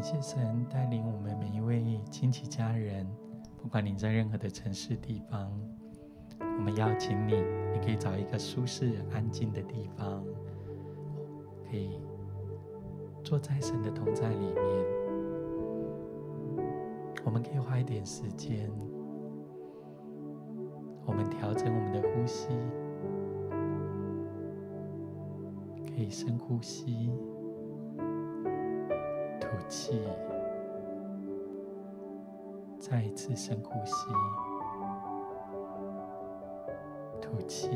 [0.00, 3.06] 感谢神带领我们每一位亲戚家人，
[3.58, 5.52] 不管你在任何的城市地方，
[6.38, 7.34] 我们邀请你，
[7.70, 10.24] 你可以找一个舒适安静的地方，
[11.70, 12.00] 可以
[13.22, 14.56] 坐在神的同在里面。
[17.22, 18.70] 我们可以花一点时间，
[21.04, 22.48] 我们调整我们的呼吸，
[25.94, 27.12] 可以深呼吸。
[29.60, 30.00] 吐气，
[32.78, 34.06] 再一次深呼吸，
[37.20, 37.68] 吐气。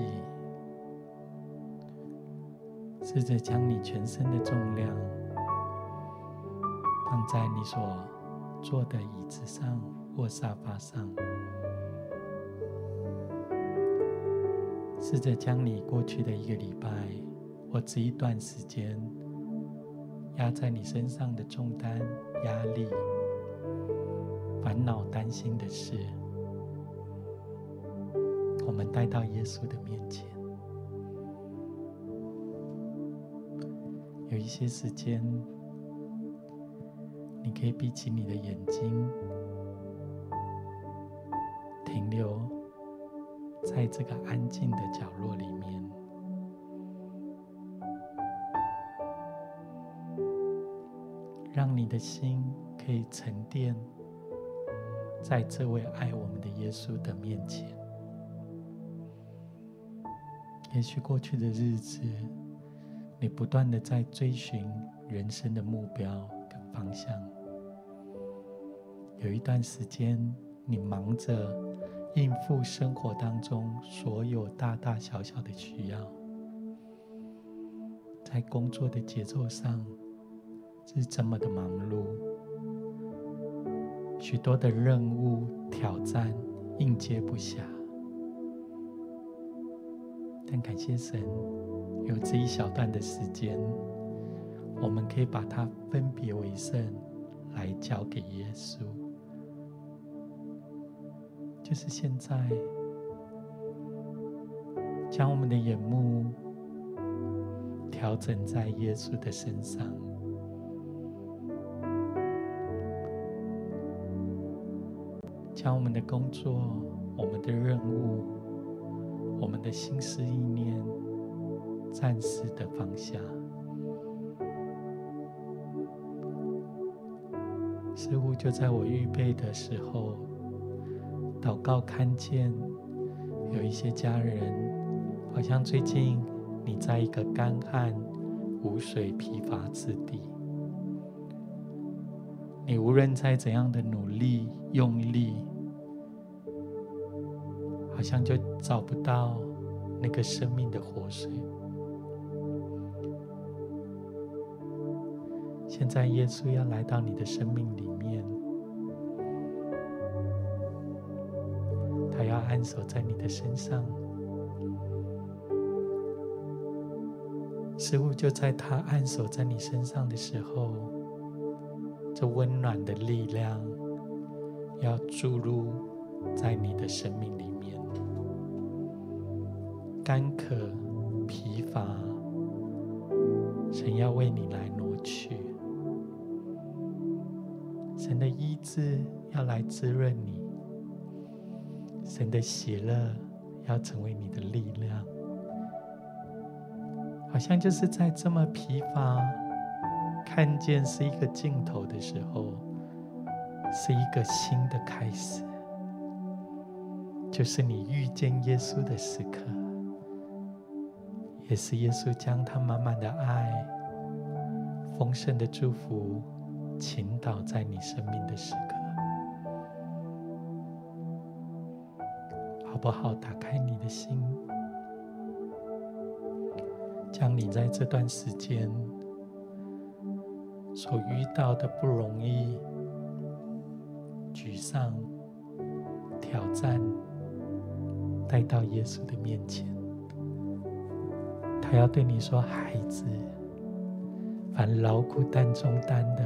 [3.02, 4.88] 试着将你全身的重量
[7.04, 7.78] 放在你所
[8.62, 9.78] 坐的椅子上
[10.16, 11.06] 或沙发上。
[14.98, 16.88] 试着将你过去的一个礼拜
[17.70, 18.98] 或这一段时间。
[20.36, 22.00] 压在你身上的重担、
[22.44, 22.88] 压力、
[24.62, 25.96] 烦恼、担心的事，
[28.66, 30.26] 我们带到耶稣的面前。
[34.28, 35.22] 有一些时间，
[37.42, 39.08] 你可以闭起你的眼睛，
[41.84, 42.40] 停留
[43.62, 45.83] 在这个安静的角落里面。
[51.64, 52.44] 让你的心
[52.76, 53.74] 可以沉淀
[55.22, 57.66] 在这位爱我们的耶稣的面前。
[60.74, 62.02] 也许过去的日子，
[63.18, 64.70] 你不断的在追寻
[65.08, 67.10] 人生的目标跟方向。
[69.20, 70.20] 有一段时间，
[70.66, 71.34] 你忙着
[72.14, 76.12] 应付生活当中所有大大小小的需要，
[78.22, 79.82] 在工作的节奏上。
[80.86, 82.04] 是这么的忙碌，
[84.18, 86.32] 许多的任务挑战
[86.78, 87.58] 应接不暇，
[90.46, 91.20] 但感谢神，
[92.04, 93.58] 有这一小段的时间，
[94.80, 96.80] 我们可以把它分别为圣，
[97.54, 98.82] 来交给耶稣。
[101.62, 102.48] 就是现在，
[105.10, 106.26] 将我们的眼目
[107.90, 109.84] 调整在耶稣的身上。
[115.64, 116.60] 将我们的工作、
[117.16, 118.22] 我们的任务、
[119.40, 120.78] 我们的心思意念
[121.90, 123.18] 暂时的放下，
[127.96, 130.18] 似乎就在我预备的时候，
[131.40, 132.52] 祷告看见
[133.50, 134.42] 有一些家人，
[135.32, 136.22] 好像最近
[136.62, 137.90] 你在一个干旱、
[138.62, 140.20] 无水、疲乏之地，
[142.66, 145.38] 你无论再怎样的努力、用力。
[147.94, 149.40] 好像就找不到
[150.00, 151.30] 那个生命的活水。
[155.66, 158.24] 现在耶稣要来到你的生命里面，
[162.12, 163.84] 他要按手在你的身上，
[167.76, 170.70] 似乎就在他按手在你身上的时候，
[172.14, 173.60] 这温暖的力量
[174.80, 175.72] 要注入
[176.36, 177.43] 在你的生命里。
[180.04, 180.54] 干渴、
[181.26, 181.82] 疲乏，
[183.72, 185.30] 神要为你来挪去；
[187.96, 190.42] 神的医治要来滋润你；
[192.04, 192.94] 神的喜乐
[193.66, 195.02] 要成为你的力量。
[197.32, 199.18] 好像就是在这么疲乏，
[200.26, 202.52] 看见是一个尽头的时候，
[203.72, 205.42] 是一个新的开始，
[207.30, 209.40] 就是你遇见耶稣的时刻。
[211.48, 213.66] 也是耶稣将他满满的爱、
[214.98, 216.22] 丰盛的祝福
[216.78, 218.76] 倾倒在你生命的时刻，
[222.66, 223.14] 好不好？
[223.14, 224.22] 打开你的心，
[227.12, 228.70] 将你在这段时间
[230.74, 232.58] 所遇到的不容易、
[234.32, 234.98] 沮丧、
[236.20, 236.80] 挑战，
[238.26, 239.73] 带到耶稣的面前。
[241.74, 243.04] 他要对你说：“孩子，
[244.54, 246.24] 凡劳苦担重担的，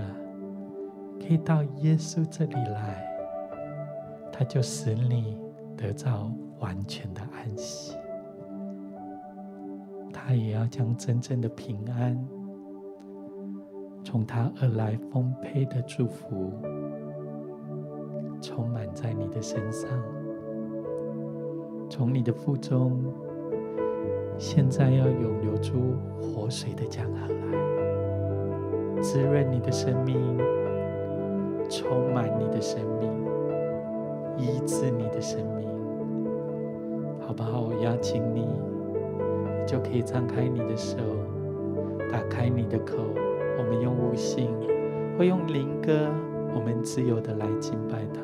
[1.18, 3.02] 可以到耶稣这里来，
[4.30, 5.40] 他就使你
[5.74, 6.30] 得到
[6.60, 7.96] 完全的安息。
[10.12, 12.28] 他也要将真正的平安
[14.04, 16.52] 从他而来丰沛的祝福，
[18.42, 19.88] 充满在你的身上，
[21.88, 23.02] 从你的腹中，
[24.38, 30.16] 现在要涌流出活水的江河来，滋润你的生命，
[31.68, 33.10] 充满你的生命，
[34.38, 35.68] 医治你的生命，
[37.20, 37.60] 好不好？
[37.60, 40.96] 我邀请你，你就可以张开你的手，
[42.10, 42.94] 打开你的口。
[43.58, 44.54] 我们用悟性，
[45.18, 46.08] 或用灵歌，
[46.54, 48.20] 我们自由的来敬拜他。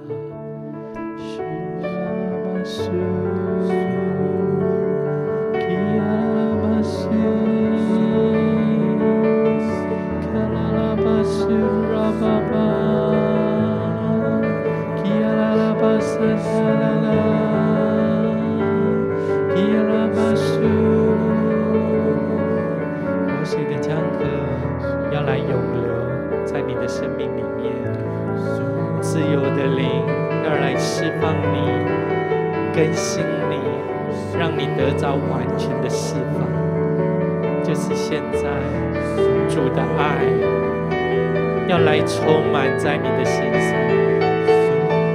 [26.86, 27.72] 生命里面，
[29.00, 29.86] 自由的灵
[30.44, 31.56] 要来释放你
[32.74, 33.58] 更新你，
[34.38, 36.46] 让你得到完全的释放，
[37.62, 38.48] 就是现在
[39.48, 40.24] 主的爱
[41.68, 43.70] 要来充满在你的身上，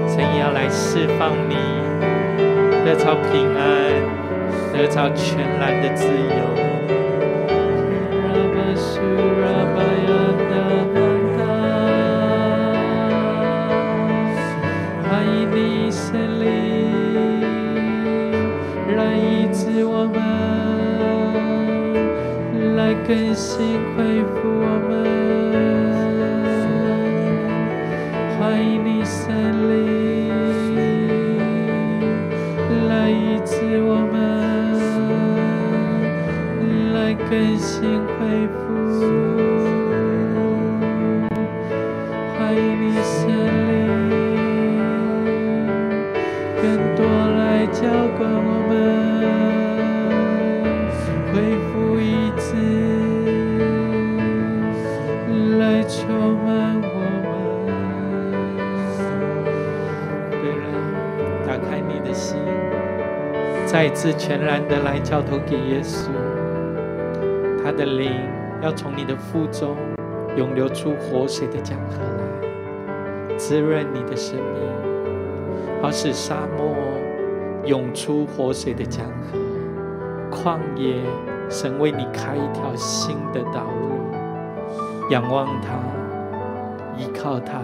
[0.08, 1.56] 神要来释放你，
[2.86, 3.64] 得到平安，
[4.74, 6.50] 得到全然的自由。
[22.90, 24.90] 来更新恢复我们，
[28.40, 29.30] 欢迎你森
[29.70, 29.78] 林
[32.88, 34.18] 来医治我们，
[36.96, 37.78] 来更新
[38.18, 38.58] 恢复，
[63.72, 66.08] 再一次全然的来交托给耶稣，
[67.64, 68.12] 他的灵
[68.64, 69.78] 要从你的腹中
[70.36, 72.00] 涌流出活水的江河
[73.30, 76.76] 来，滋润你的生命，好使沙漠
[77.64, 79.38] 涌出活水的江河，
[80.32, 80.96] 旷野
[81.48, 85.12] 神为你开一条新的道路。
[85.12, 85.78] 仰望他，
[86.98, 87.62] 依靠他，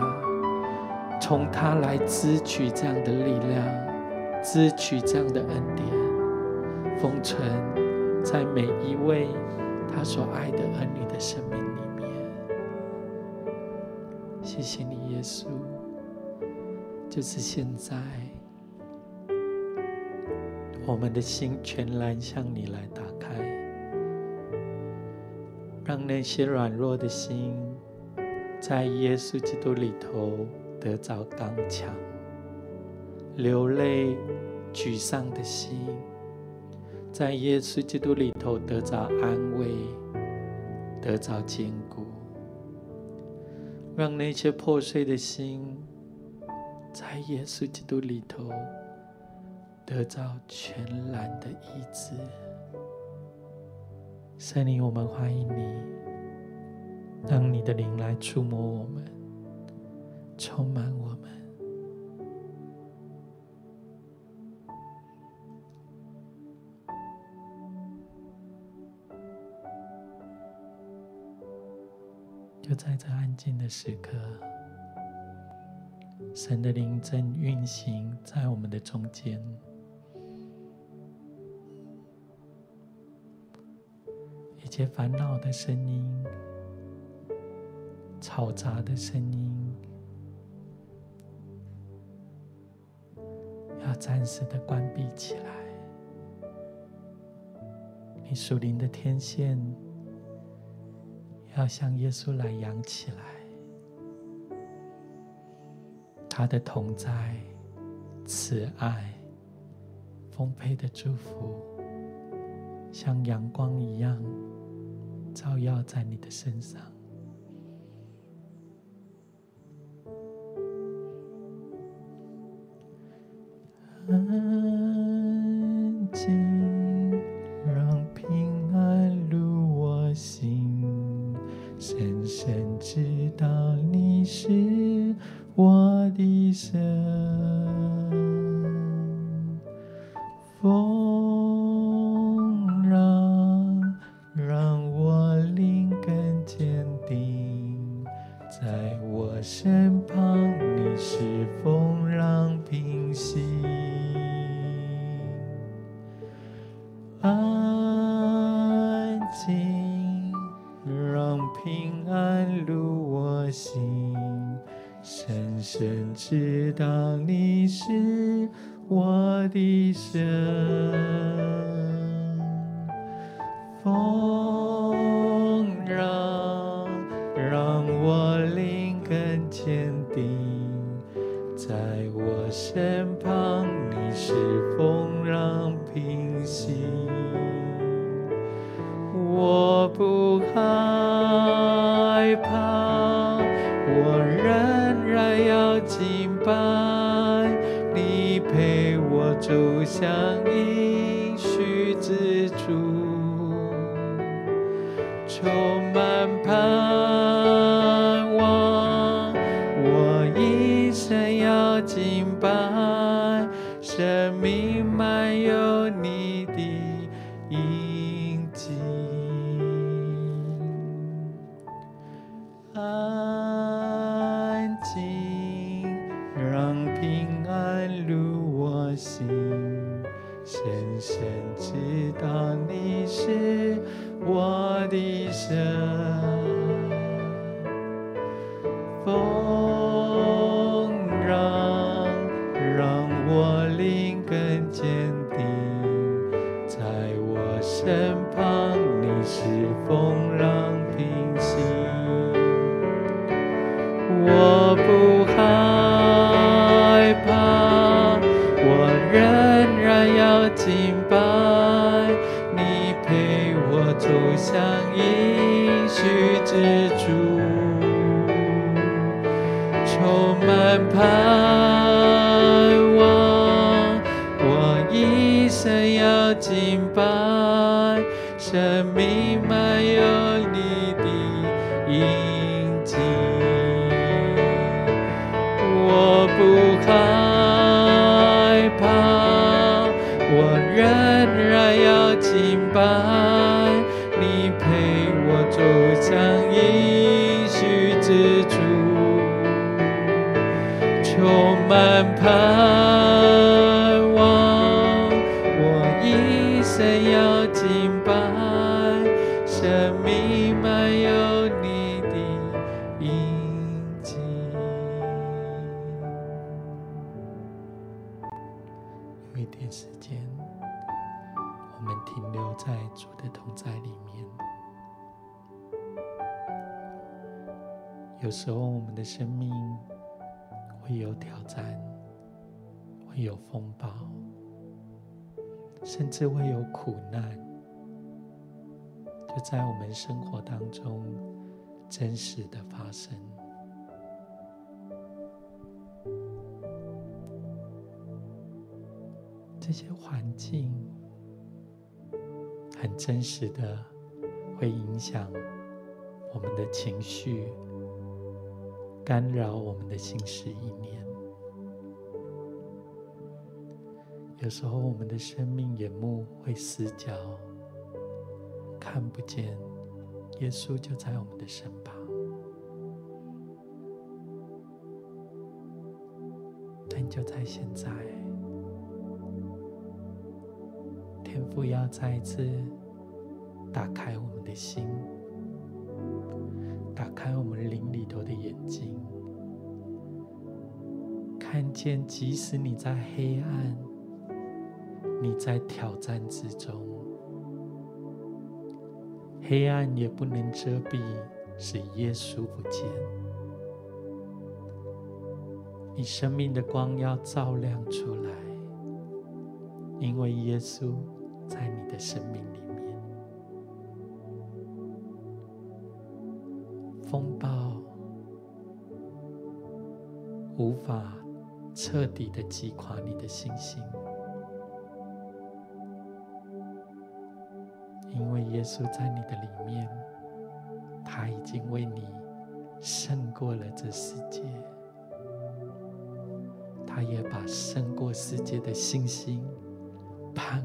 [1.20, 3.85] 从他来支取这样的力量。
[4.46, 5.88] 支取这样的恩典，
[7.00, 7.42] 封存
[8.24, 9.28] 在每一位
[9.92, 12.08] 他所爱的儿女的生命里面。
[14.44, 15.48] 谢谢你，耶稣，
[17.10, 17.98] 就是现在，
[20.86, 23.44] 我们的心全然向你来打开，
[25.84, 27.56] 让那些软弱的心，
[28.60, 30.46] 在耶稣基督里头
[30.80, 31.90] 得着刚强。
[33.36, 34.16] 流泪、
[34.74, 35.78] 沮丧的心，
[37.12, 39.68] 在耶稣基督里头得着安慰，
[41.02, 42.06] 得着坚固。
[43.98, 45.78] 让那些破碎的心，
[46.94, 48.50] 在耶稣基督里头
[49.86, 52.16] 得着全然的医治。
[54.38, 55.76] 圣灵，我们欢迎你，
[57.30, 59.04] 让你的灵来触摸我们，
[60.38, 61.15] 充满我
[72.68, 74.18] 就在这安静的时刻，
[76.34, 79.40] 神的灵正运行在我们的中间，
[84.64, 86.26] 一切烦恼的声音、
[88.20, 89.72] 嘈杂的声音，
[93.84, 95.52] 要暂时的关闭起来。
[98.24, 99.85] 你属灵的天线。
[101.56, 103.18] 要向耶稣来扬起来，
[106.30, 107.38] 他的同在、
[108.26, 109.14] 慈爱、
[110.30, 111.56] 丰沛的祝福，
[112.92, 114.22] 像阳光一样
[115.34, 116.82] 照耀在你的身上。
[157.22, 160.32] 安静
[161.14, 164.14] 让平安入我心。
[165.02, 168.50] 深深知道你是
[168.88, 170.25] 我的神，
[266.56, 267.06] 许之处，
[269.86, 270.96] 充满盼
[271.70, 271.75] 望。
[329.06, 329.50] 生命
[330.82, 331.64] 会有挑战，
[333.08, 333.88] 会有风暴，
[335.84, 337.38] 甚至会有苦难，
[339.30, 341.06] 就在我们生活当中
[341.88, 343.16] 真实的发生。
[349.60, 350.74] 这些环境。
[352.78, 353.80] 很真实的，
[354.60, 355.32] 会影响
[356.34, 357.48] 我们的情绪，
[359.06, 361.06] 干扰我们的心思意念。
[364.40, 367.14] 有时候，我们的生命眼目会死角，
[368.80, 369.56] 看不见
[370.40, 371.96] 耶稣就在我们的身旁。
[376.90, 377.92] 但就在现在。
[381.24, 382.50] 天父要再一次
[383.72, 384.88] 打开我们的心，
[386.96, 388.98] 打开我们灵里头的眼睛，
[391.38, 393.78] 看见即使你在黑暗，
[395.22, 396.82] 你在挑战之中，
[399.42, 401.00] 黑暗也不能遮蔽，
[401.58, 402.90] 使耶稣不见。
[405.96, 408.32] 你生命的光要照亮出来，
[410.00, 410.94] 因为耶稣。
[411.48, 412.44] 在你的生命
[417.16, 417.48] 风暴
[420.58, 421.14] 无法
[421.74, 423.82] 彻底的击垮你的信心，
[428.12, 429.88] 因为耶稣在你的里面，
[431.06, 432.06] 他已经为你
[432.82, 434.44] 胜过了这世界。
[436.86, 439.42] 他也把胜过世界的信心、
[440.34, 440.62] 盼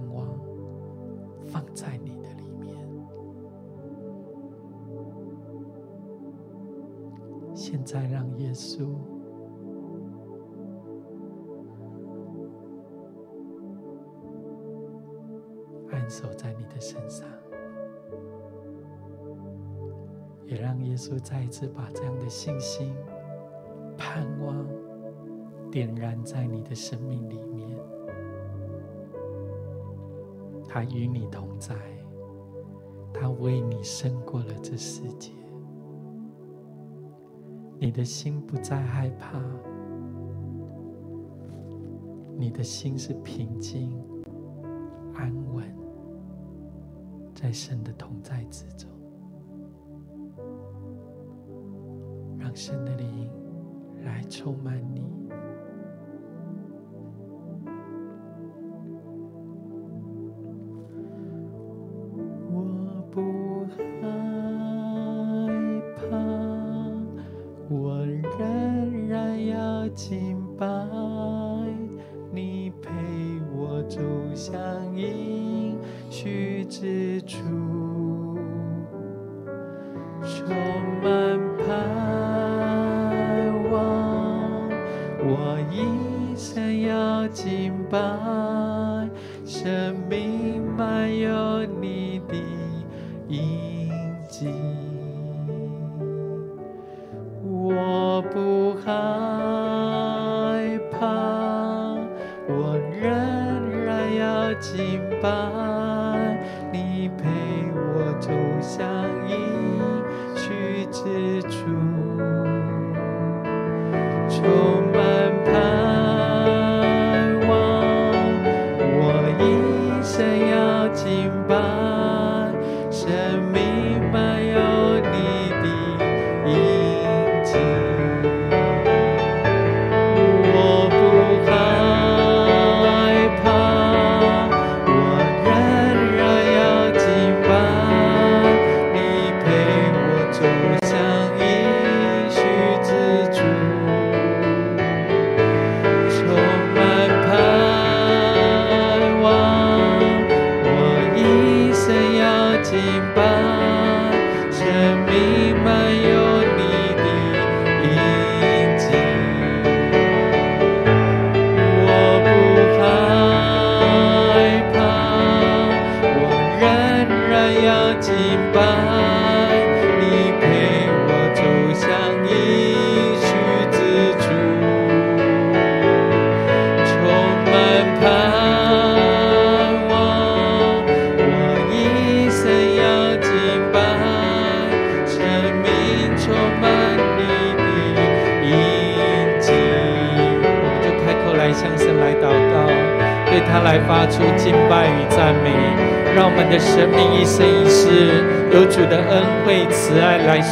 [22.30, 22.94] 信心、
[23.98, 24.64] 盼望。
[25.70, 27.78] 点燃在你的生命里面，
[30.68, 31.76] 他与你同在，
[33.14, 35.30] 他为你胜过了这世界，
[37.78, 39.40] 你的心不再害怕，
[42.36, 43.96] 你的心是平静、
[45.14, 45.64] 安稳，
[47.32, 48.90] 在神的同在之中，
[52.50, 53.30] 让神的灵
[54.04, 55.19] 来充满你。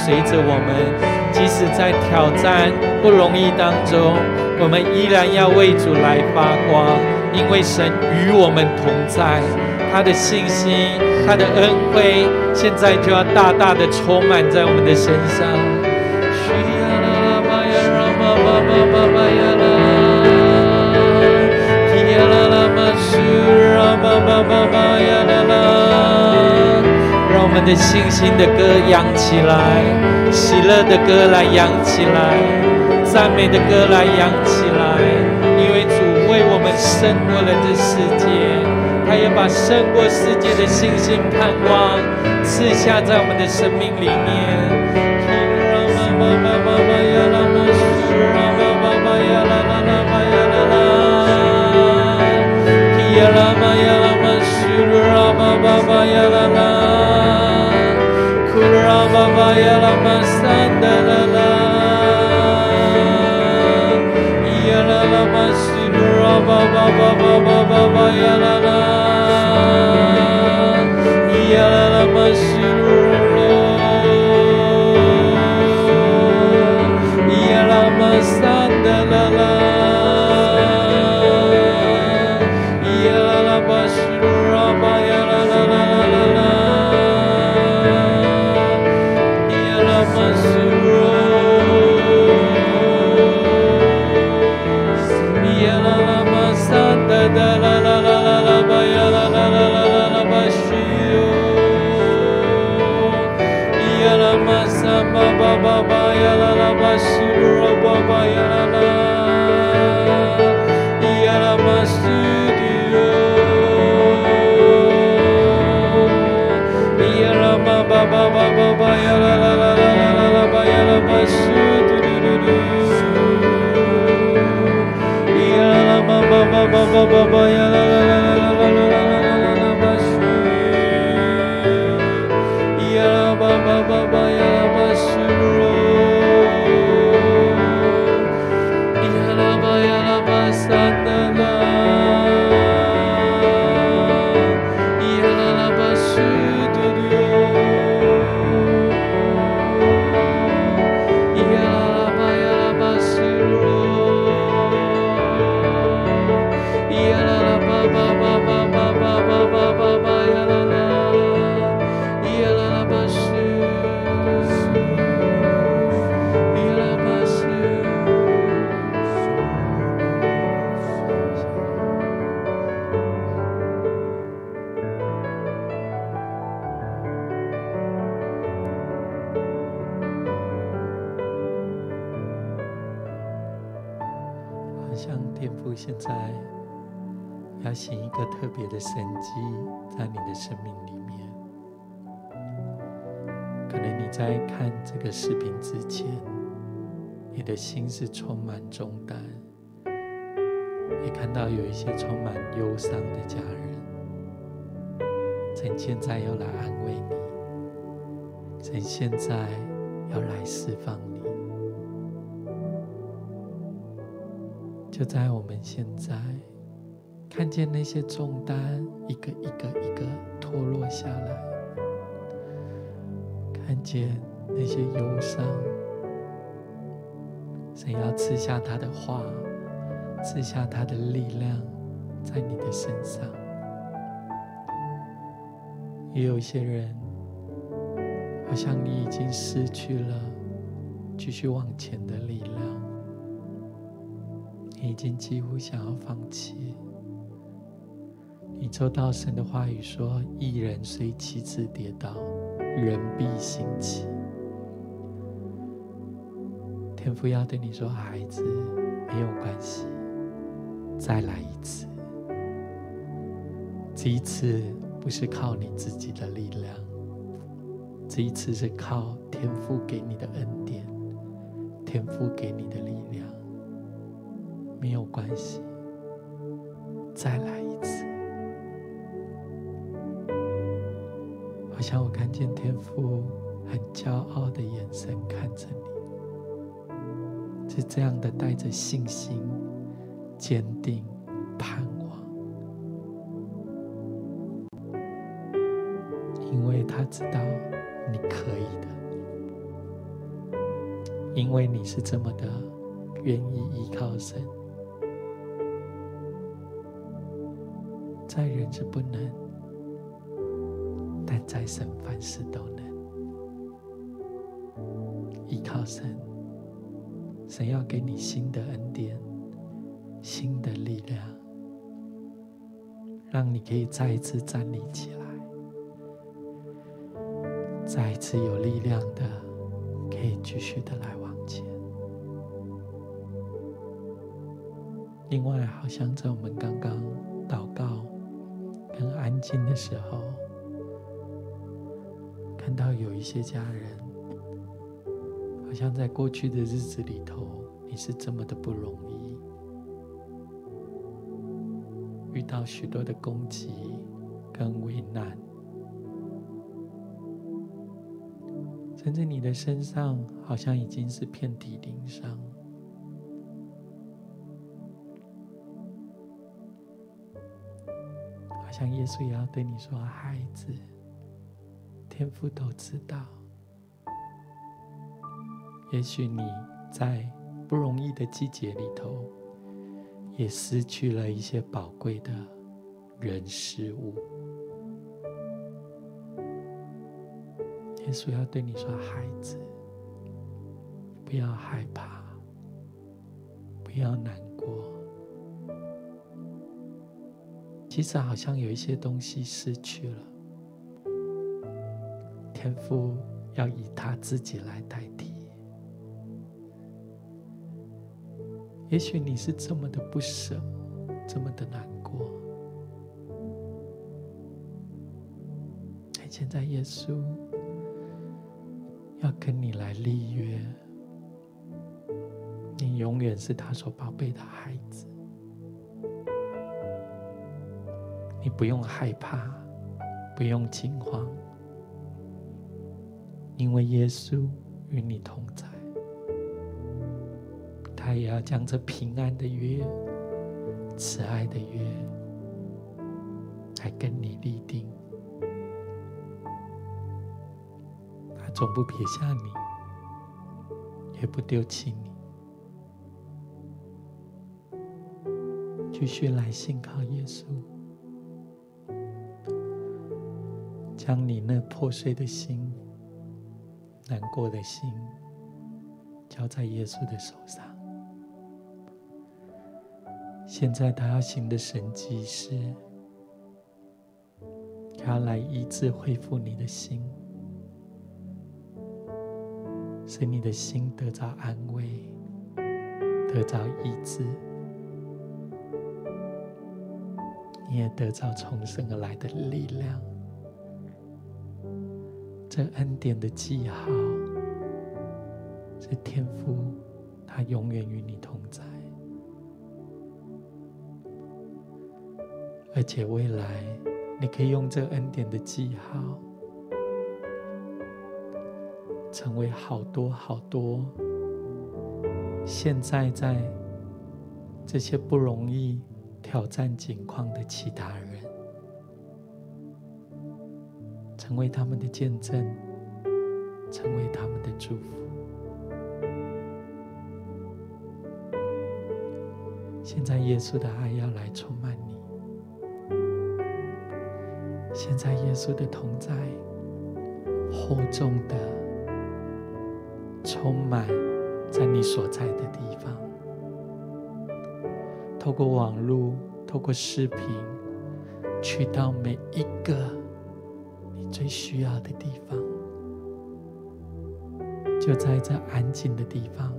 [0.08, 0.72] 陪着我们
[1.30, 4.16] 即使在挑战不容易当中
[4.58, 6.96] 我们依然要为主来发光
[7.30, 9.42] 因为神与我们同在
[9.92, 15.44] 他的信心他的恩惠现在就要大大的充满在我们的身上。
[16.40, 19.98] 需要啦啦吧呀呀啦啦
[27.58, 29.82] 们的信心的歌扬起来，
[30.30, 32.38] 喜乐的歌来扬起来。
[33.04, 35.02] 赞美的歌来扬起来，
[35.58, 35.98] 因为主
[36.30, 38.28] 为我们胜过了这世界，
[39.08, 41.98] 他也把胜过世界的信心盼望
[42.44, 44.78] 赐下在我们的生命里面。
[55.38, 56.67] ba ba ba
[66.48, 67.57] ba ba ba ba
[185.38, 186.12] 天父现在
[187.60, 189.30] 要行一个特别的神迹，
[189.96, 191.30] 在你的生命里面。
[193.68, 196.06] 可能你在看这个视频之前，
[197.32, 199.22] 你的心是充满重担，
[201.04, 203.78] 也看到有一些充满忧伤的家人。
[205.54, 209.48] 趁现在要来安慰你，趁现在
[210.10, 211.07] 要来释放。
[214.98, 216.12] 就在我们现在
[217.30, 220.04] 看见那些重担一个一个一个
[220.40, 221.40] 脱落下来，
[223.52, 225.40] 看见那些忧伤。
[227.76, 229.22] 神要赐下他的话，
[230.20, 231.62] 赐下他的力量
[232.24, 233.24] 在你的身上。
[236.12, 236.92] 也有些人，
[238.48, 240.20] 好像你已经失去了
[241.16, 242.67] 继续往前的力量，
[244.98, 246.74] 经几乎想要放弃。
[248.58, 252.16] 你抽到神的话语说：“一人虽七次跌倒，
[252.58, 254.08] 人必兴起。”
[256.96, 258.42] 天父要对你说：“孩子，
[259.06, 259.86] 没有关系，
[260.98, 261.86] 再来一次。
[263.94, 264.60] 这一次
[265.00, 266.74] 不是靠你自己的力量，
[268.08, 270.84] 这一次是靠天父给你的恩典，
[271.86, 273.24] 天父给你的力量。
[274.80, 275.62] 没有关系，
[277.14, 278.04] 再来一次。
[281.72, 283.22] 好像我看见天父
[283.66, 285.78] 很骄傲的眼神看着你。”
[287.70, 289.40] 是这样的，带着信心、
[290.36, 291.04] 坚定、
[291.56, 292.18] 盼望，
[296.50, 297.38] 因为他知道
[298.10, 298.88] 你可以的，
[301.34, 302.48] 因为你是这么的
[303.22, 304.42] 愿意依靠神，
[308.38, 309.32] 在人是不能，
[311.26, 312.84] 但在神凡事都能，
[315.48, 316.16] 依靠神。
[317.48, 319.18] 神要给你新的恩典，
[320.22, 321.20] 新的力量，
[323.28, 325.20] 让你可以再一次站立起来，
[327.84, 329.24] 再一次有力量的，
[330.08, 331.64] 可以继续的来往前。
[335.28, 337.02] 另外，好像在我们刚刚
[337.48, 338.06] 祷告
[338.98, 340.22] 很安静的时候，
[342.58, 343.96] 看到有一些家人。
[345.64, 347.46] 好像在过去的日子里头，
[347.86, 349.36] 你是这么的不容易，
[352.32, 354.00] 遇到许多的攻击
[354.50, 355.38] 跟危难，
[358.96, 362.40] 甚至你的身上好像已经是遍体鳞伤，
[368.78, 370.72] 像耶稣也要对你说：“孩子，
[372.08, 373.26] 天父都知道。”
[375.90, 376.42] 也许你
[376.92, 377.28] 在
[377.66, 379.24] 不容易的季节里头，
[380.36, 382.32] 也失去了一些宝贵的
[383.18, 384.14] 人事物。
[388.02, 389.58] 耶稣要对你说：“孩子，
[391.24, 392.22] 不要害怕，
[393.82, 394.38] 不要难
[397.98, 400.16] 其实好像有一些东西失去了，
[402.54, 403.16] 天父
[403.54, 405.34] 要以他自己来代替。
[408.88, 410.62] 也许你是这么的不舍，
[411.26, 412.30] 这么的难过。
[416.30, 417.20] 现在耶稣
[419.18, 420.60] 要跟你来立约，
[422.76, 425.04] 你永远是他所宝贝的孩子。
[428.42, 429.50] 你不用害怕，
[430.36, 431.28] 不用惊慌，
[433.56, 434.48] 因为耶稣
[434.88, 435.66] 与你同在，
[437.96, 439.84] 他也要将这平安的约、
[440.96, 441.80] 慈爱的约
[443.82, 444.88] 来跟你立定。
[448.38, 452.10] 他总不撇下你，也不丢弃你，
[455.92, 457.44] 继续来信靠耶稣。
[461.08, 462.70] 将你那破碎的心、
[464.10, 464.92] 难过的心，
[466.28, 467.64] 交在耶稣的手上。
[470.46, 472.60] 现在他要行的神迹是，
[474.98, 477.02] 他要来医治、恢复你的心，
[480.06, 482.06] 使你的心得着安慰，
[483.32, 484.26] 得着医治，
[487.70, 489.98] 你也得着重生而来的力量。
[492.58, 493.88] 这恩典的记号
[495.78, 496.56] 是天父，
[497.24, 498.64] 他永远与你同在，
[502.74, 503.62] 而且未来
[504.20, 506.18] 你可以用这恩典的记号，
[509.12, 510.84] 成为好多好多
[512.44, 513.40] 现在在
[514.66, 515.80] 这些不容易
[516.20, 518.27] 挑战境况的其他人。
[521.28, 522.42] 成为他们的见证，
[523.70, 524.96] 成为他们的祝福。
[529.82, 531.98] 现在耶稣的爱要来充满你。
[534.72, 536.14] 现在耶稣的同在
[537.52, 538.34] 厚重的
[540.24, 540.88] 充满
[541.50, 542.96] 在你所在的地方。
[545.18, 546.14] 透过网络，
[546.46, 547.20] 透过视频，
[548.40, 549.97] 去到每一个。
[551.10, 552.38] 最需要的地方，
[554.80, 556.52] 就在这安静的地方、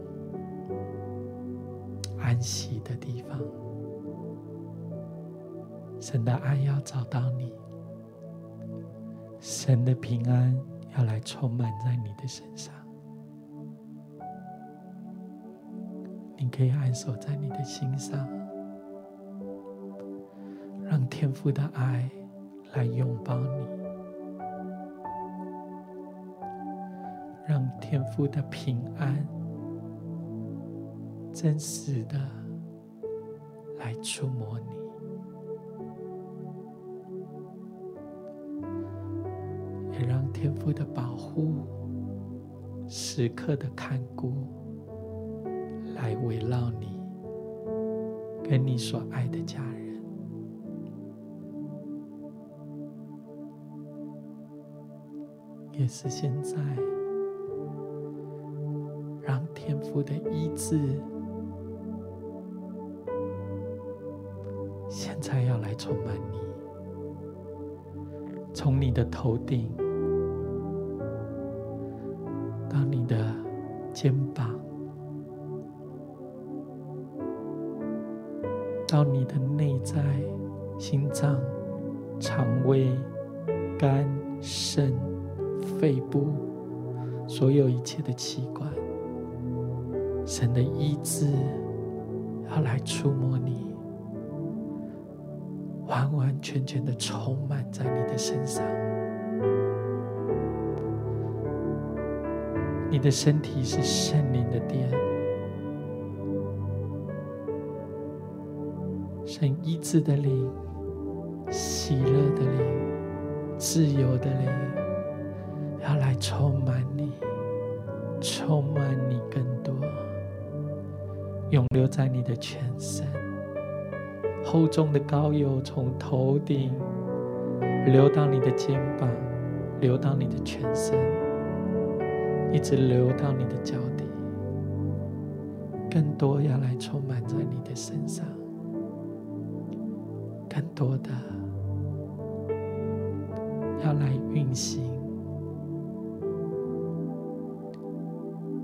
[2.20, 3.40] 安息的地方。
[6.00, 7.54] 神的爱要找到你，
[9.40, 10.58] 神的平安
[10.98, 12.74] 要来充满在你的身上。
[16.38, 18.28] 你可以安守在你的心上，
[20.86, 22.10] 让天父的爱
[22.74, 23.79] 来拥抱你。
[27.80, 29.28] 天父的平安
[31.34, 32.20] 真实的
[33.78, 34.66] 来触摸你，
[39.94, 41.66] 也让天父的保护
[42.88, 44.34] 时刻的看顾
[45.96, 47.00] 来围绕你，
[48.44, 50.04] 跟你所爱的家人，
[55.72, 56.58] 也是现在。
[59.70, 60.80] 天赋的医治，
[64.90, 66.40] 现在要来充满你，
[68.52, 69.72] 从你的头顶
[72.68, 73.16] 到你的
[73.94, 74.60] 肩膀，
[78.88, 80.04] 到你的内在、
[80.80, 81.40] 心脏、
[82.20, 82.90] 肠胃、
[83.78, 84.10] 肝、
[84.42, 84.92] 肾、
[85.62, 86.26] 肺部，
[87.28, 88.68] 所有一切的器官。
[90.30, 91.26] 神的医治
[92.52, 93.74] 要来触摸你，
[95.88, 98.64] 完完全全的充满在你的身上。
[102.92, 104.88] 你的身体是圣灵的殿，
[109.26, 110.48] 神医治的灵、
[111.50, 114.48] 喜乐的灵、自由的灵，
[115.82, 117.14] 要来充满你，
[118.22, 119.49] 充满你跟。
[121.52, 123.08] 永留在你的全身，
[124.46, 126.72] 厚重的膏油从头顶
[127.88, 129.10] 流到你的肩膀，
[129.82, 130.96] 流到你的全身，
[132.54, 134.06] 一直流到你的脚底，
[135.90, 138.24] 更多要来充满在你的身上，
[140.48, 141.10] 更多的
[143.84, 144.84] 要来运行，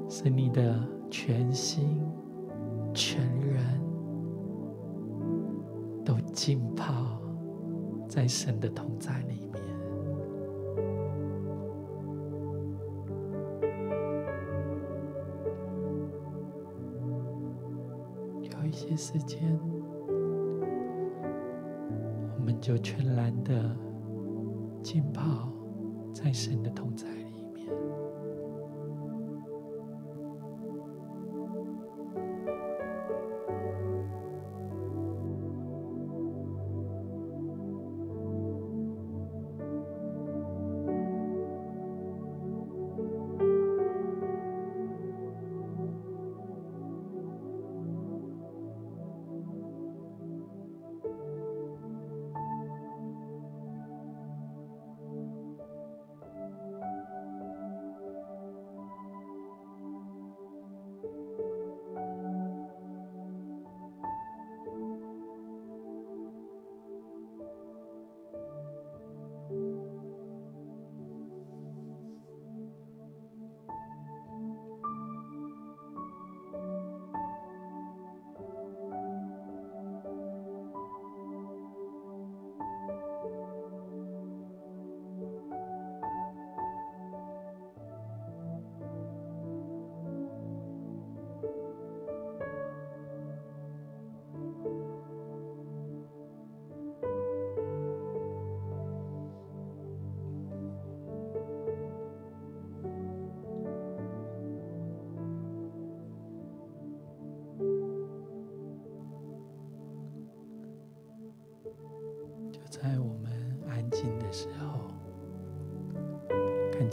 [0.07, 2.04] 使你的全心。
[2.95, 3.61] 全人
[6.03, 7.21] 都浸泡
[8.07, 9.61] 在神的同在里面。
[18.41, 19.59] 有一些时间。
[22.45, 23.75] 我们就全然的
[24.83, 25.49] 浸泡
[26.13, 27.43] 在神的同在里。
[27.51, 27.67] 面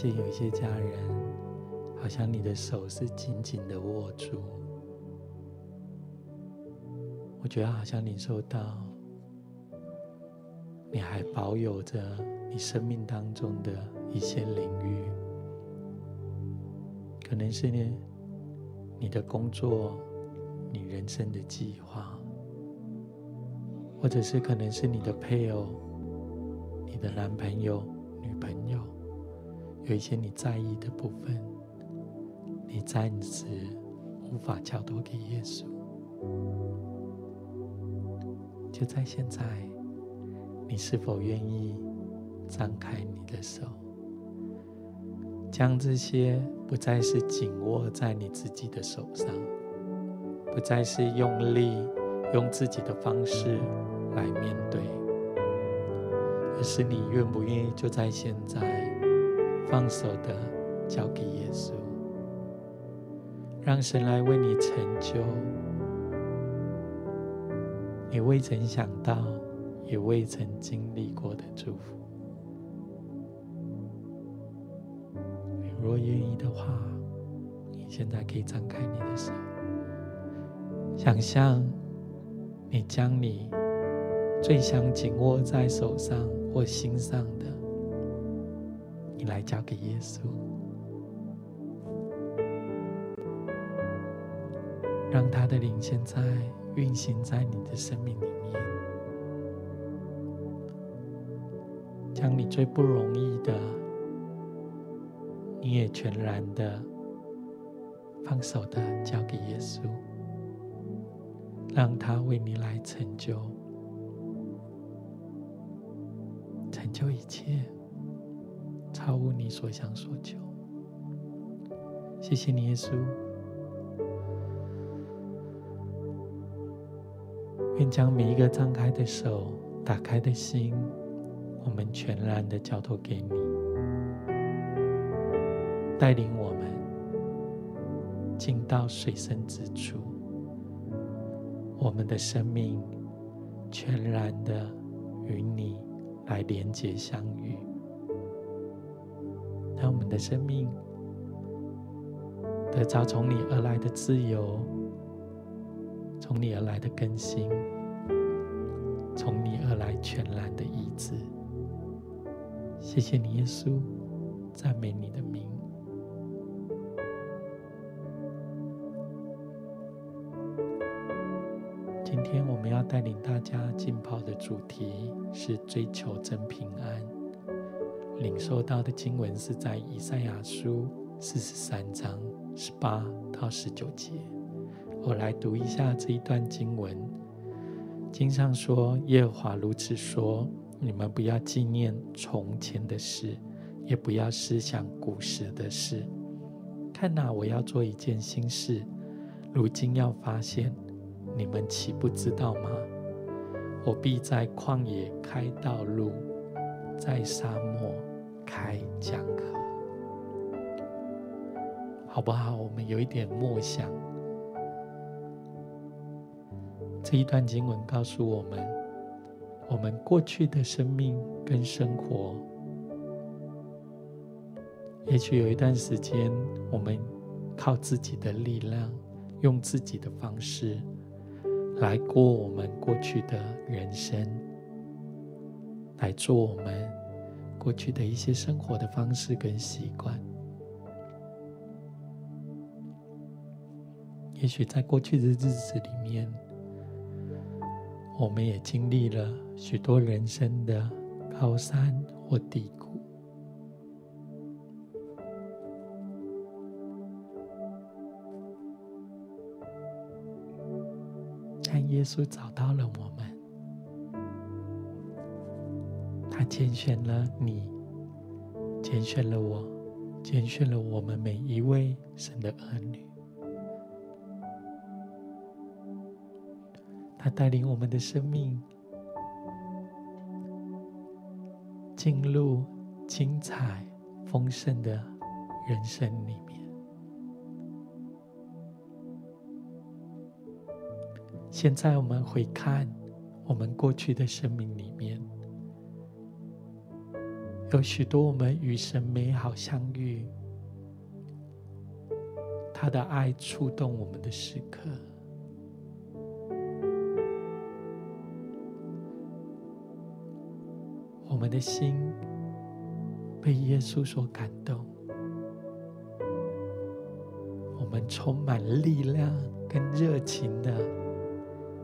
[0.03, 0.99] 见有一些家人，
[2.03, 4.41] 好像你的手是紧紧的握住，
[7.41, 8.85] 我觉得好像你受到，
[10.91, 12.03] 你还保有着
[12.51, 13.71] 你生命当中的
[14.11, 15.05] 一些领域，
[17.25, 17.97] 可能是你
[18.99, 20.01] 你的工作，
[20.73, 22.19] 你人生的计划。
[24.01, 25.65] 或者是可能是你的配偶、
[26.85, 27.85] 你的男朋友、
[28.21, 28.81] 女朋友，
[29.85, 31.41] 有一些你在意的部分，
[32.67, 33.47] 你暂时
[34.33, 35.65] 无法交托给耶稣。
[38.71, 39.43] 就在现在，
[40.69, 41.77] 你是否愿意
[42.49, 43.63] 张开你的手，
[45.51, 49.29] 将这些不再是紧握在你自己的手上，
[50.53, 51.87] 不再是用力
[52.33, 53.59] 用自己的方式。
[54.15, 54.79] 来面对，
[56.59, 58.61] 而是你愿不愿意就在现在
[59.73, 60.37] 放手的
[60.87, 61.73] 交给耶稣，
[63.63, 65.15] 让神来为你成就
[68.11, 69.17] 你未曾想到
[69.87, 71.97] 也未曾经历过的祝福。
[75.63, 76.67] 你若愿意的话，
[77.73, 79.33] 你现在可以张开你的手，
[80.99, 81.67] 想象
[82.69, 83.51] 你将你。
[84.43, 87.47] 最想紧握在手上或心上的，
[89.23, 90.19] 你来交给耶稣，
[95.13, 96.21] 让他的灵现在
[96.75, 98.61] 运行在你的生命里面，
[102.13, 103.57] 将你最不容易的，
[105.61, 106.83] 你也全然的
[108.25, 109.83] 放手的交给耶稣，
[111.73, 113.41] 让他为你来成就。
[116.73, 117.65] 成就一切，
[119.05, 120.39] 超乎你所想所求。
[122.21, 122.93] 谢谢你，耶稣。
[127.79, 130.73] 愿将每一个张开的手、打开的心，
[131.65, 133.31] 我们全然的交托给你，
[135.99, 139.99] 带领我们进到水深之处，
[141.77, 142.81] 我们的生命
[143.69, 144.65] 全然的
[145.27, 145.77] 与你。
[146.29, 147.59] 来连结相遇，
[149.83, 150.71] 让我们的生命
[152.71, 154.61] 得着从你而来的自由，
[156.21, 157.51] 从你而来的更新，
[159.17, 161.15] 从你而来全然的医治。
[162.79, 163.81] 谢谢你，耶稣，
[164.55, 165.51] 赞美你的名。
[172.05, 177.12] 今天我们要带领大家浸泡的主题是追求真平安。
[178.23, 180.87] 领受到的经文是在以赛亚书
[181.19, 182.17] 四十三章
[182.55, 184.13] 十八到十九节。
[185.03, 186.97] 我来读一下这一段经文。
[188.13, 190.49] 经上说：“耶和华如此说，
[190.79, 193.37] 你们不要纪念从前的事，
[193.87, 196.07] 也不要思想古时的事。
[196.95, 198.85] 看哪，我要做一件新事，
[199.53, 200.73] 如今要发现。”
[201.35, 202.71] 你们岂不知道吗？
[203.87, 206.13] 我必在旷野开道路，
[206.99, 207.92] 在沙漠
[208.55, 209.45] 开讲课，
[212.07, 212.55] 好不好？
[212.55, 213.91] 我们有一点默想。
[217.03, 218.63] 这一段经文告诉我们，
[219.71, 222.35] 我们过去的生命跟生活，
[225.07, 226.31] 也许有一段时间，
[226.71, 226.99] 我们
[227.57, 228.93] 靠自己的力量，
[229.41, 230.79] 用自己的方式。
[231.79, 234.23] 来过我们过去的人生，
[236.01, 236.92] 来做我们
[237.63, 240.21] 过去的一些生活的方式跟习惯。
[244.33, 246.29] 也许在过去的日子里面，
[248.19, 250.91] 我们也经历了许多人生的
[251.41, 251.97] 高山
[252.27, 253.01] 或低谷。
[261.63, 262.72] 但耶稣找到
[266.53, 267.67] 拣选了你，
[268.83, 269.67] 拣选了我，
[270.23, 273.09] 拣选了我们每一位神的儿女。
[277.19, 278.63] 他带领我们的生命
[281.97, 282.63] 进入
[283.09, 283.83] 精彩
[284.27, 284.93] 丰盛的
[285.67, 286.61] 人生里面。
[291.51, 292.87] 现在我们回看
[293.47, 295.19] 我们过去的生命里面，
[297.73, 300.27] 有许多我们与神美好相遇，
[302.75, 304.81] 他的爱触动我们的时刻，
[311.27, 311.95] 我们的心
[313.41, 314.85] 被耶稣所感动，
[317.81, 319.35] 我们充满力量
[319.67, 320.73] 跟热情的。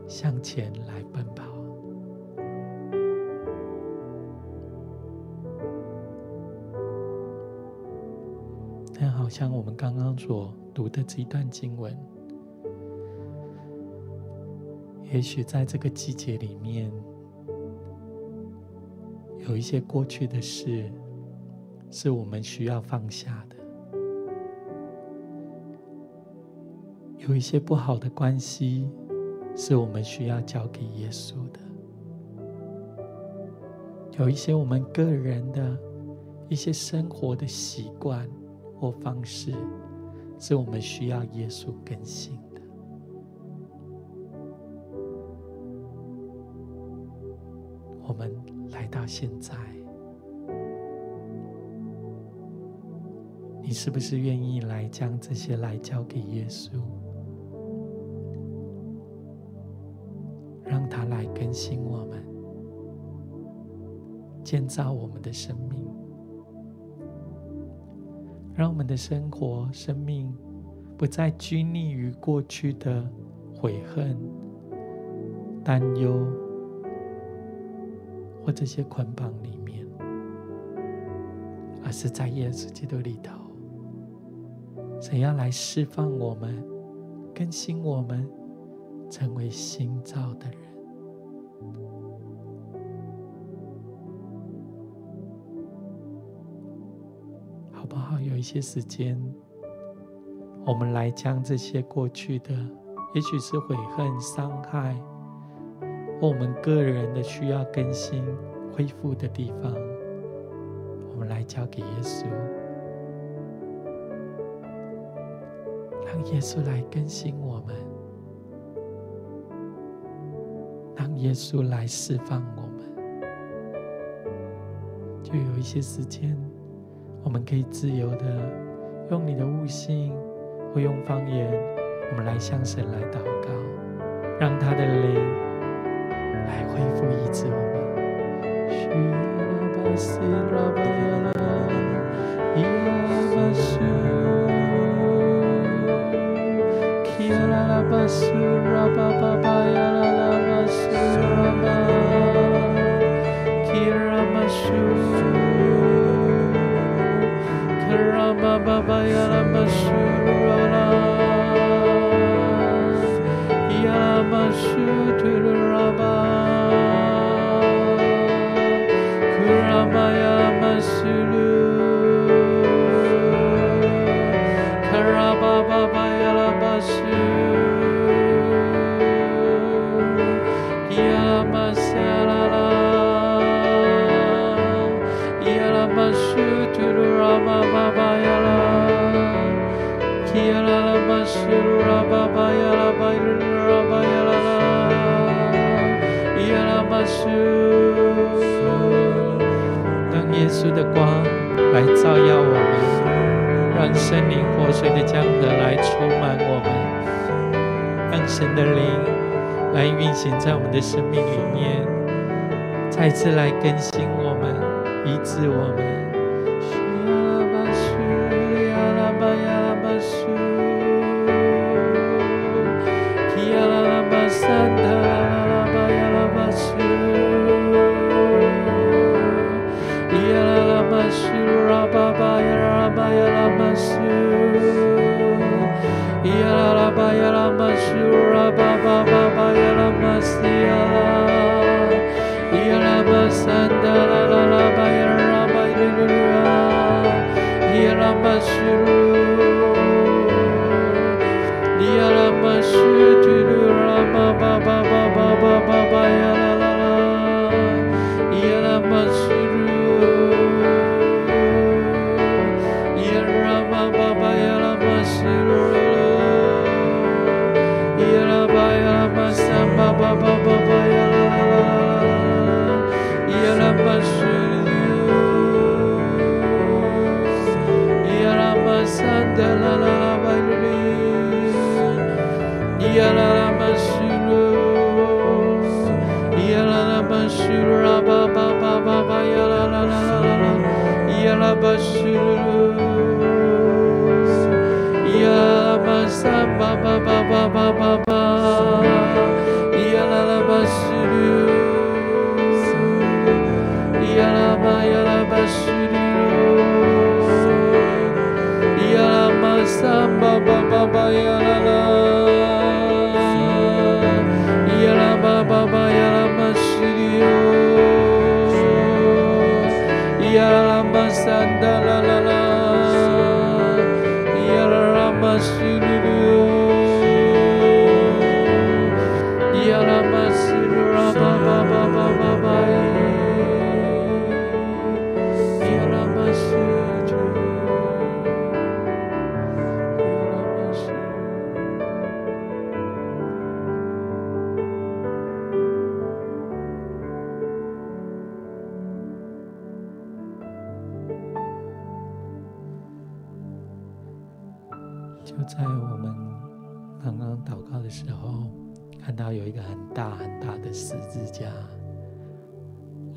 [0.07, 1.48] 向前来奔跑，
[9.29, 11.95] 像我们刚刚所读的这一段经文，
[15.13, 16.91] 也许在这个季节里面，
[19.47, 20.91] 有一些过去的事
[21.91, 23.55] 是我们需要放下的，
[27.19, 28.89] 有一些不好的关系。
[29.55, 31.59] 是我们需要交给耶稣的。
[34.17, 35.77] 有一些我们个人的
[36.47, 38.25] 一些生活的习惯
[38.79, 39.53] 或方式，
[40.37, 42.61] 是我们需要耶稣更新的。
[48.01, 48.33] 我们
[48.71, 49.53] 来到现在，
[53.61, 56.71] 你是不是愿意来将这些来交给耶稣？
[60.63, 62.23] 让他来更新我们，
[64.43, 65.88] 建造我们的生命，
[68.59, 70.35] 让我们的生活、生命
[70.97, 73.09] 不再拘泥于过去的
[73.55, 74.19] 悔恨、
[75.63, 76.27] 担忧
[78.43, 79.87] 或这些捆绑里面，
[81.85, 83.31] 而是在耶稣基督里头，
[84.99, 86.61] 怎样来释放我们、
[87.33, 88.29] 更新我们，
[89.09, 90.59] 成为新造的人。
[98.39, 99.21] 一些时间，
[100.65, 102.53] 我们来将这些过去的，
[103.13, 104.95] 也许是悔恨、伤害，
[106.21, 108.23] 或我们个人的需要更新、
[108.71, 109.73] 恢复的地方，
[111.11, 112.25] 我们来交给耶稣，
[116.05, 117.75] 让耶稣来更新我们，
[120.95, 122.85] 让耶稣来释放我们，
[125.21, 126.48] 就有一些时间。
[127.23, 128.25] 我们可以自由的
[129.11, 130.13] 用你的悟性，
[130.73, 131.51] 或用方言，
[132.11, 133.49] 我们来向神来祷告，
[134.39, 135.15] 让他的灵
[136.47, 137.69] 来恢复医治我们。
[196.99, 197.23] 耶稣，
[200.11, 200.99] 当耶稣的光
[201.71, 202.75] 来照耀我们，
[203.77, 206.67] 让生灵破碎的江河来充满我们，
[208.11, 208.83] 让神的灵
[209.73, 211.87] 来运行在我们的生命里面，
[212.89, 214.53] 再次来更新我们，
[215.05, 215.88] 医治我们。
[252.71, 253.08] 是。
[309.81, 311.88] samba ba ba ba ya la la.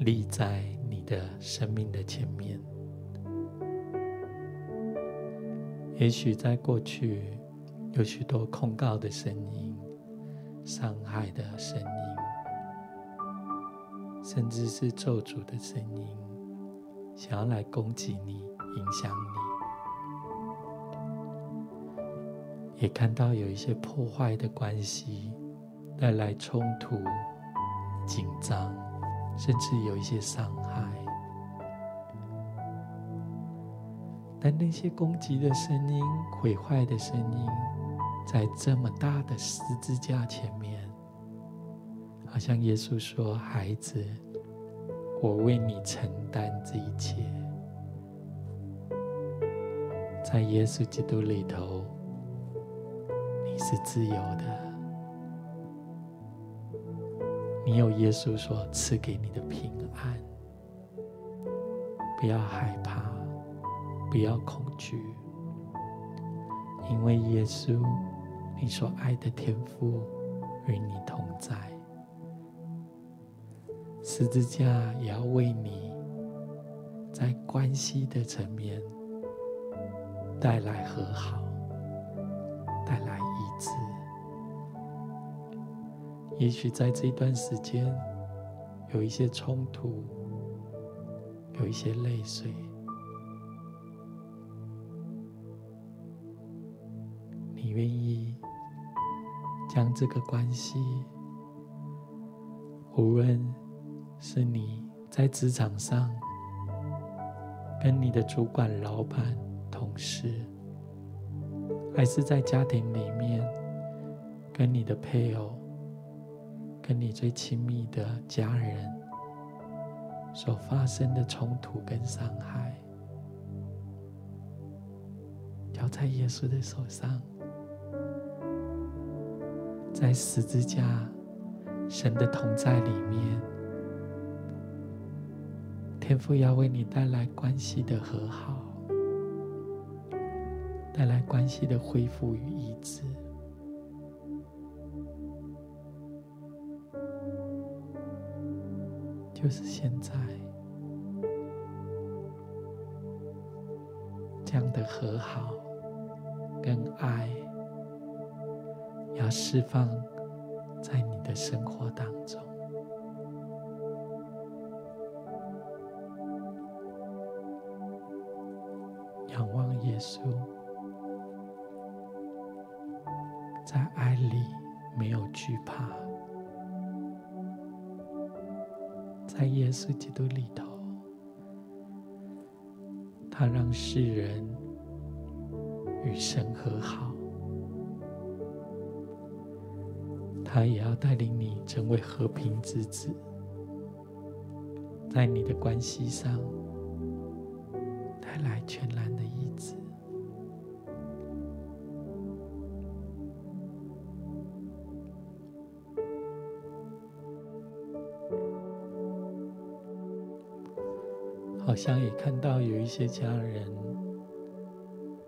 [0.03, 2.59] 立在你的生命的前面。
[5.97, 7.39] 也许在过去
[7.93, 9.79] 有许多控告的声音、
[10.65, 11.85] 伤害的声音，
[14.25, 16.09] 甚至是咒诅的声音，
[17.15, 18.41] 想要来攻击你、
[18.77, 19.17] 影响你。
[22.83, 25.33] 也看到有一些破坏的关系，
[25.97, 26.97] 带来冲突、
[28.05, 28.75] 紧张。
[29.37, 30.85] 甚至有一些伤害，
[34.41, 37.47] 但那些攻击的声音、毁坏的声音，
[38.27, 40.89] 在这么大的十字架前面，
[42.27, 44.05] 好像耶稣说：“孩子，
[45.23, 47.17] 我为你承担这一切，
[50.25, 51.85] 在耶稣基督里头，
[53.45, 54.72] 你是自由的。”
[57.73, 60.23] 你有耶稣所赐给你的平安，
[62.21, 63.11] 不要害怕，
[64.11, 65.03] 不要恐惧，
[66.91, 67.83] 因为耶稣，
[68.61, 70.03] 你所爱的天父
[70.67, 71.57] 与你同在。
[74.03, 75.95] 十字架也要为你
[77.11, 78.83] 在关系的层面
[80.39, 81.42] 带来和好，
[86.43, 87.87] 也许在这一段时间
[88.93, 90.05] 有一些冲突，
[91.61, 92.53] 有一些泪水，
[97.55, 98.35] 你愿意
[99.73, 100.81] 将这个关系，
[102.97, 103.41] 无论
[104.19, 106.11] 是你在职场上
[107.81, 109.39] 跟你的主管、老板、
[109.71, 110.45] 同事，
[111.97, 113.49] 还是在家庭里面
[114.53, 115.57] 跟你的配偶，
[116.83, 118.93] 跟你最亲密的家人
[120.35, 122.77] 所发生的冲突跟伤害，
[125.73, 127.23] 交在耶稣的手上，
[129.93, 131.09] 在十字架
[131.89, 133.41] 神的同在里面，
[136.01, 138.61] 天父要为你带来关系的和好，
[140.93, 143.03] 带来关系的恢复与医治。
[149.43, 150.13] 就是现在，
[154.45, 155.53] 这样的和好
[156.63, 157.29] 跟爱，
[159.15, 159.89] 要释放
[160.81, 162.41] 在你的生活当中。
[169.27, 170.21] 仰望耶稣，
[173.65, 174.41] 在爱里
[174.97, 176.02] 没有惧怕。
[179.73, 180.65] 稣基督里头，
[183.31, 184.47] 他让世人
[186.05, 187.15] 与神和好，
[190.45, 193.09] 他也要带领你成为和平之子，
[195.09, 196.39] 在你的关系上
[198.21, 199.42] 带来全然的医
[211.83, 212.01] 想。
[212.01, 213.67] 也看到有一些家人，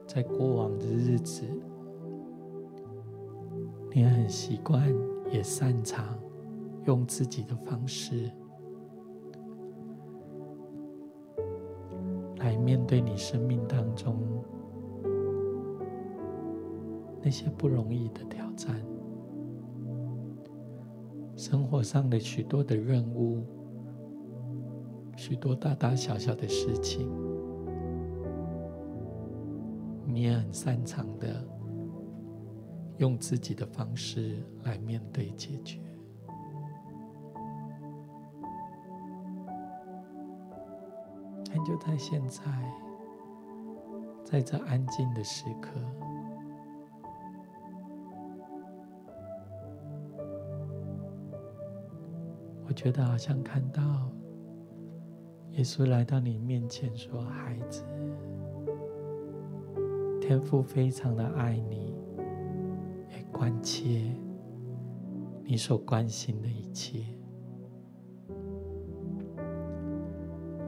[0.07, 1.45] 在过往的日子，
[3.93, 4.89] 你很习惯，
[5.33, 6.17] 也擅长
[6.85, 8.31] 用自己的方式
[12.37, 14.17] 来面对你生命当中
[17.21, 18.81] 那些不容易的挑战，
[21.35, 23.43] 生活上的许多的任务。
[25.27, 27.11] 许多大大小小的事情，
[30.05, 31.43] 你也很擅长的
[32.99, 35.81] 用自己的方式来面对解决。
[41.49, 42.43] 但就在现在，
[44.23, 45.71] 在这安静的时刻，
[52.69, 53.83] 我觉得好像看到。
[55.57, 57.85] 耶稣来到你面前说：“孩子，
[60.21, 61.95] 天父非常的爱你，
[63.11, 64.13] 也关切
[65.45, 67.05] 你所关心的一切。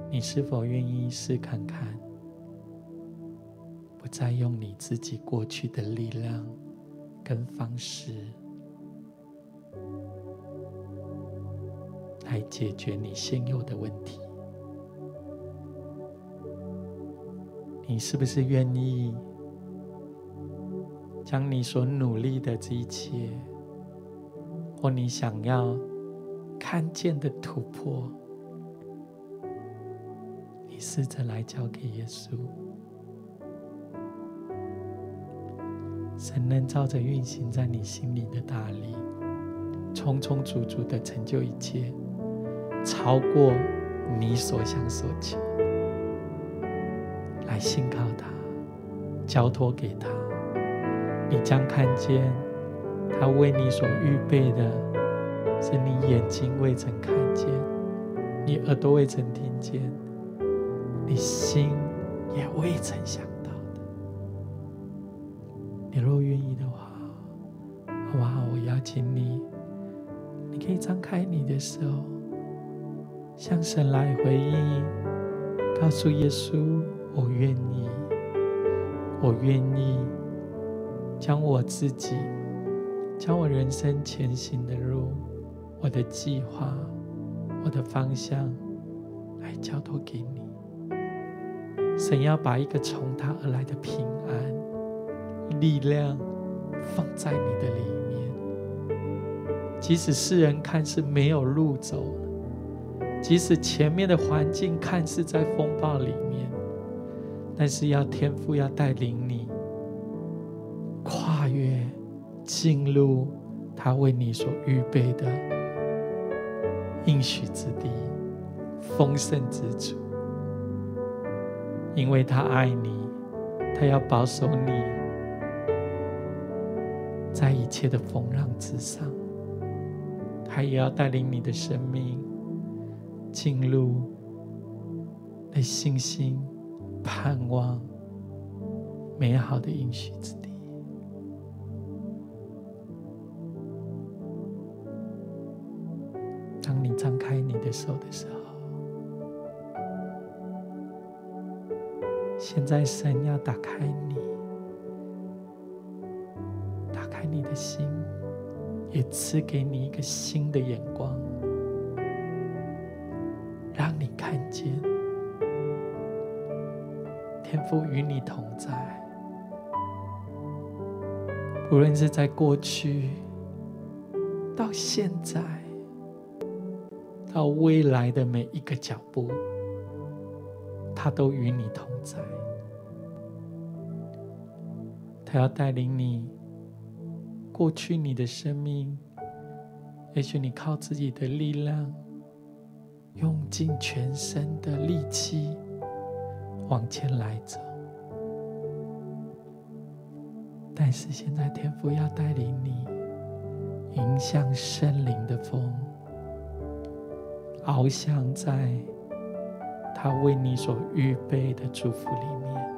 [0.08, 1.98] 你是否愿意试看看，
[3.98, 6.46] 不再用你自己过去的力量
[7.24, 8.12] 跟方式
[12.26, 14.20] 来解决你现有的问题？”
[17.86, 19.14] 你是不是愿意
[21.24, 23.30] 将你所努力的这一切，
[24.76, 25.76] 或你想要
[26.58, 28.10] 看见的突破，
[30.68, 32.36] 你试着来交给耶稣？
[36.16, 38.96] 神能照着运行在你心里的大力，
[39.94, 41.92] 充充足足的成就一切，
[42.84, 43.52] 超过
[44.18, 45.38] 你所想所求。
[47.46, 48.26] 来信靠他，
[49.26, 50.08] 交托给他，
[51.28, 52.32] 你将看见
[53.18, 54.70] 他为你所预备的，
[55.60, 57.48] 是你眼睛未曾看见，
[58.44, 59.80] 你耳朵未曾听见，
[61.06, 61.70] 你心
[62.34, 63.80] 也未曾想到的。
[65.90, 66.90] 你若愿意的话，
[67.86, 68.42] 好不好？
[68.52, 69.40] 我邀请你，
[70.50, 71.80] 你可以张开你的手，
[73.36, 74.84] 向神来回应，
[75.80, 76.82] 告诉耶稣。
[77.16, 77.88] 我愿意，
[79.22, 79.98] 我愿意
[81.18, 82.14] 将我自己，
[83.18, 85.14] 将我人生前行的路，
[85.80, 86.76] 我的计划，
[87.64, 88.52] 我的方向，
[89.40, 90.42] 来交托给你。
[91.98, 96.18] 神要把一个从他而来的平安、力量
[96.94, 98.30] 放在你的里面，
[99.80, 102.04] 即使世人看似没有路走，
[103.22, 106.50] 即使前面的环境看似在风暴里面，
[107.56, 109.48] 但是要天父要带领你
[111.02, 111.80] 跨越，
[112.44, 113.28] 进入
[113.74, 115.24] 他为你所预备的
[117.06, 117.88] 应许之地、
[118.80, 119.96] 丰盛之处，
[121.94, 123.08] 因为他爱你，
[123.74, 124.72] 他要保守你，
[127.32, 129.08] 在一切的风浪之上。
[130.44, 132.18] 他也要带领你的生命
[133.30, 134.00] 进入
[135.52, 136.40] 那信心、
[137.06, 137.80] 盼望、
[139.16, 140.50] 美好的应许之地。
[146.60, 148.40] 当你张开你的手的时候，
[152.36, 154.16] 现在神要打开你，
[156.92, 157.88] 打开你的心。
[158.92, 161.14] 也赐给你一个新的眼光，
[167.56, 168.70] 天父与你同在。
[171.72, 173.08] 无论是在过去、
[174.54, 175.42] 到现在、
[177.32, 179.30] 到未来的每一个脚步，
[180.94, 182.18] 他都与你同在。
[185.24, 186.28] 他要带领你。
[187.50, 188.98] 过去你的生命，
[190.12, 191.90] 也许你靠自己的力量，
[193.14, 195.56] 用尽全身的力气
[196.68, 197.60] 往前来走。
[200.74, 202.86] 但是现在天父要带领你
[203.92, 205.72] 迎向圣灵的风，
[207.64, 208.70] 翱翔在
[209.94, 212.74] 他为你所预备的祝福里面，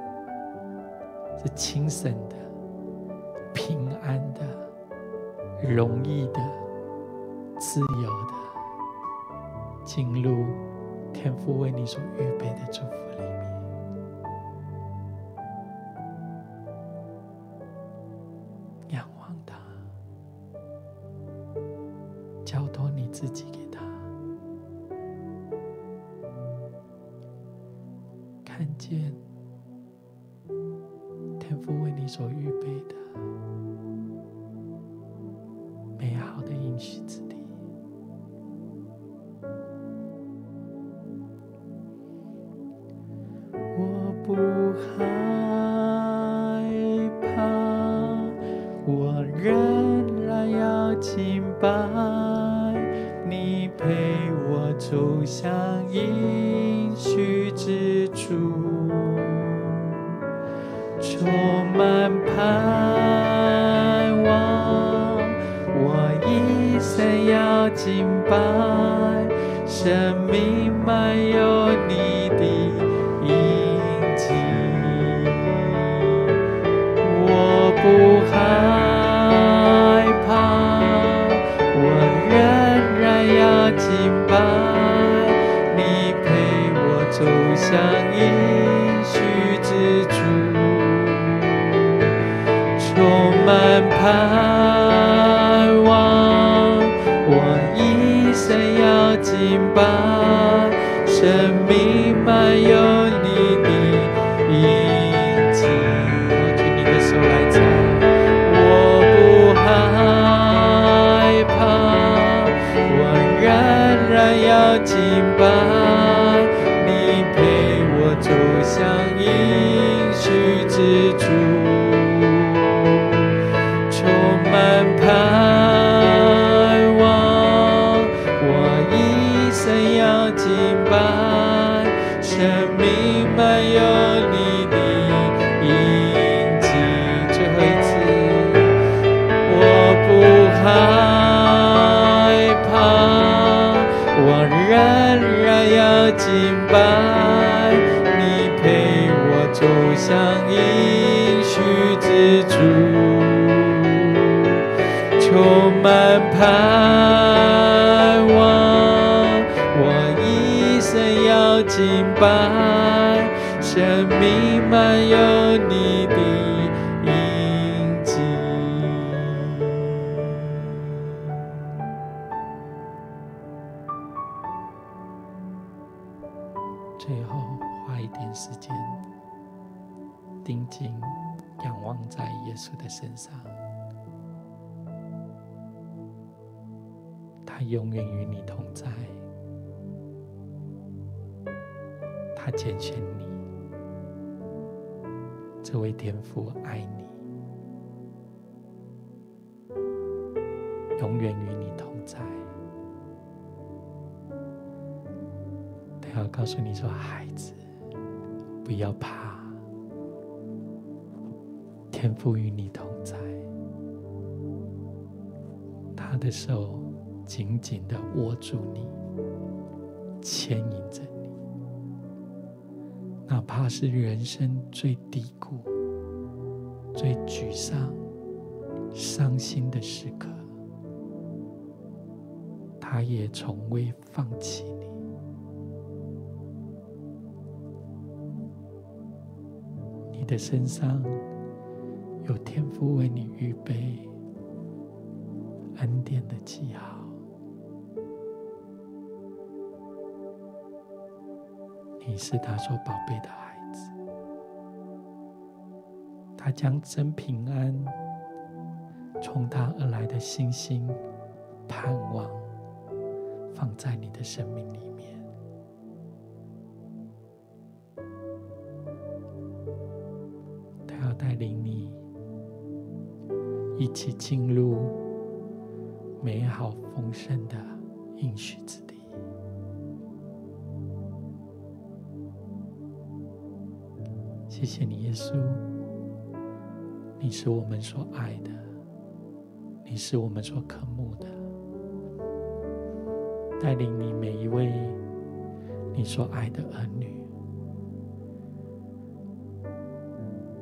[1.39, 2.36] 是轻省的、
[3.53, 4.41] 平安的。
[5.61, 6.41] 容易的、
[7.59, 8.34] 自由的，
[9.84, 10.47] 进入
[11.12, 13.28] 天父为你所预备的祝福里
[53.89, 55.51] 陪我走向
[55.91, 58.34] 应许之处，
[61.01, 61.26] 充
[61.74, 65.16] 满盼望，
[65.72, 68.36] 我一生要敬拜，
[69.64, 71.68] 生命漫游。
[94.09, 94.47] time.
[162.21, 163.29] 白，
[163.61, 165.16] 生命满有
[165.69, 166.16] 你的
[167.05, 168.12] 印记。
[176.99, 177.39] 最后
[177.87, 178.75] 花一点时间。
[180.45, 180.99] 定睛
[181.62, 183.33] 仰望，在耶稣的身上。
[187.45, 188.87] 他永远与你同在。
[192.51, 193.28] 他拣选你，
[195.62, 197.05] 这位天父爱你，
[200.99, 202.18] 永远与你同在。
[206.01, 207.53] 他要告诉你说：“孩子，
[208.64, 209.44] 不要怕，
[211.90, 213.14] 天父与你同在。”
[215.94, 216.80] 他的手
[217.26, 218.88] 紧紧的握住你，
[220.22, 221.03] 牵引着，
[223.29, 225.59] 哪怕是人生最低谷、
[226.95, 227.93] 最沮丧、
[228.93, 230.29] 伤心的时刻，
[232.81, 234.89] 他也从未放弃你。
[240.11, 241.03] 你的身上
[242.26, 244.09] 有天父为你预备。
[245.81, 246.97] 恩典的记号，
[252.09, 253.92] 你是他所宝贝的孩子，
[256.38, 257.84] 他将真平安
[259.20, 260.88] 从他而来的信心、
[261.68, 262.26] 盼望
[263.54, 265.22] 放在你的生命里面，
[270.86, 271.92] 他要带领你
[273.76, 274.78] 一起进入。
[276.20, 277.56] 美好丰盛的
[278.16, 278.88] 应许之地
[284.59, 285.36] 谢谢你，耶稣，
[287.20, 288.50] 你是我们所爱的，
[289.84, 291.28] 你是我们所渴慕的，
[293.61, 294.72] 带领你每一位
[295.94, 297.22] 你所爱的儿女，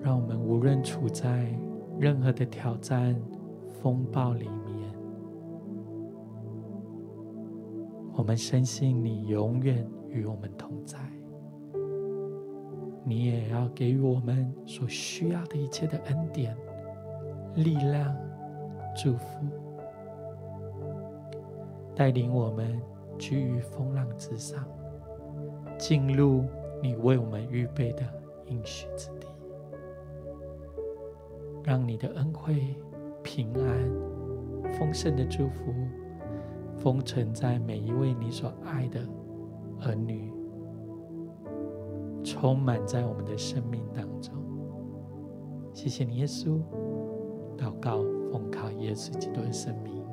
[0.03, 1.59] 让我们无论处在
[1.99, 3.19] 任何的挑战、
[3.81, 4.95] 风暴里面。
[8.13, 10.99] 我们深信你永远与我们同在，
[13.09, 16.57] 你也要给予我们所需要的一切的恩典、
[17.55, 18.13] 力量、
[18.97, 19.47] 祝福，
[21.95, 22.83] 带领我们
[23.17, 24.67] 居于风浪之上，
[25.79, 26.45] 进入
[26.83, 28.03] 你为我们预备的
[28.47, 29.29] 应许之地，
[31.63, 32.75] 让你的恩惠、
[33.23, 35.73] 平安、丰盛的祝福。
[36.79, 39.01] 封存在每一位你所爱的
[39.81, 40.31] 儿女，
[42.27, 44.35] 充满在我们的生命当中。
[45.73, 46.61] 谢谢你，耶稣。
[47.57, 48.03] 祷告，
[48.33, 50.05] 奉靠耶稣基督的生命。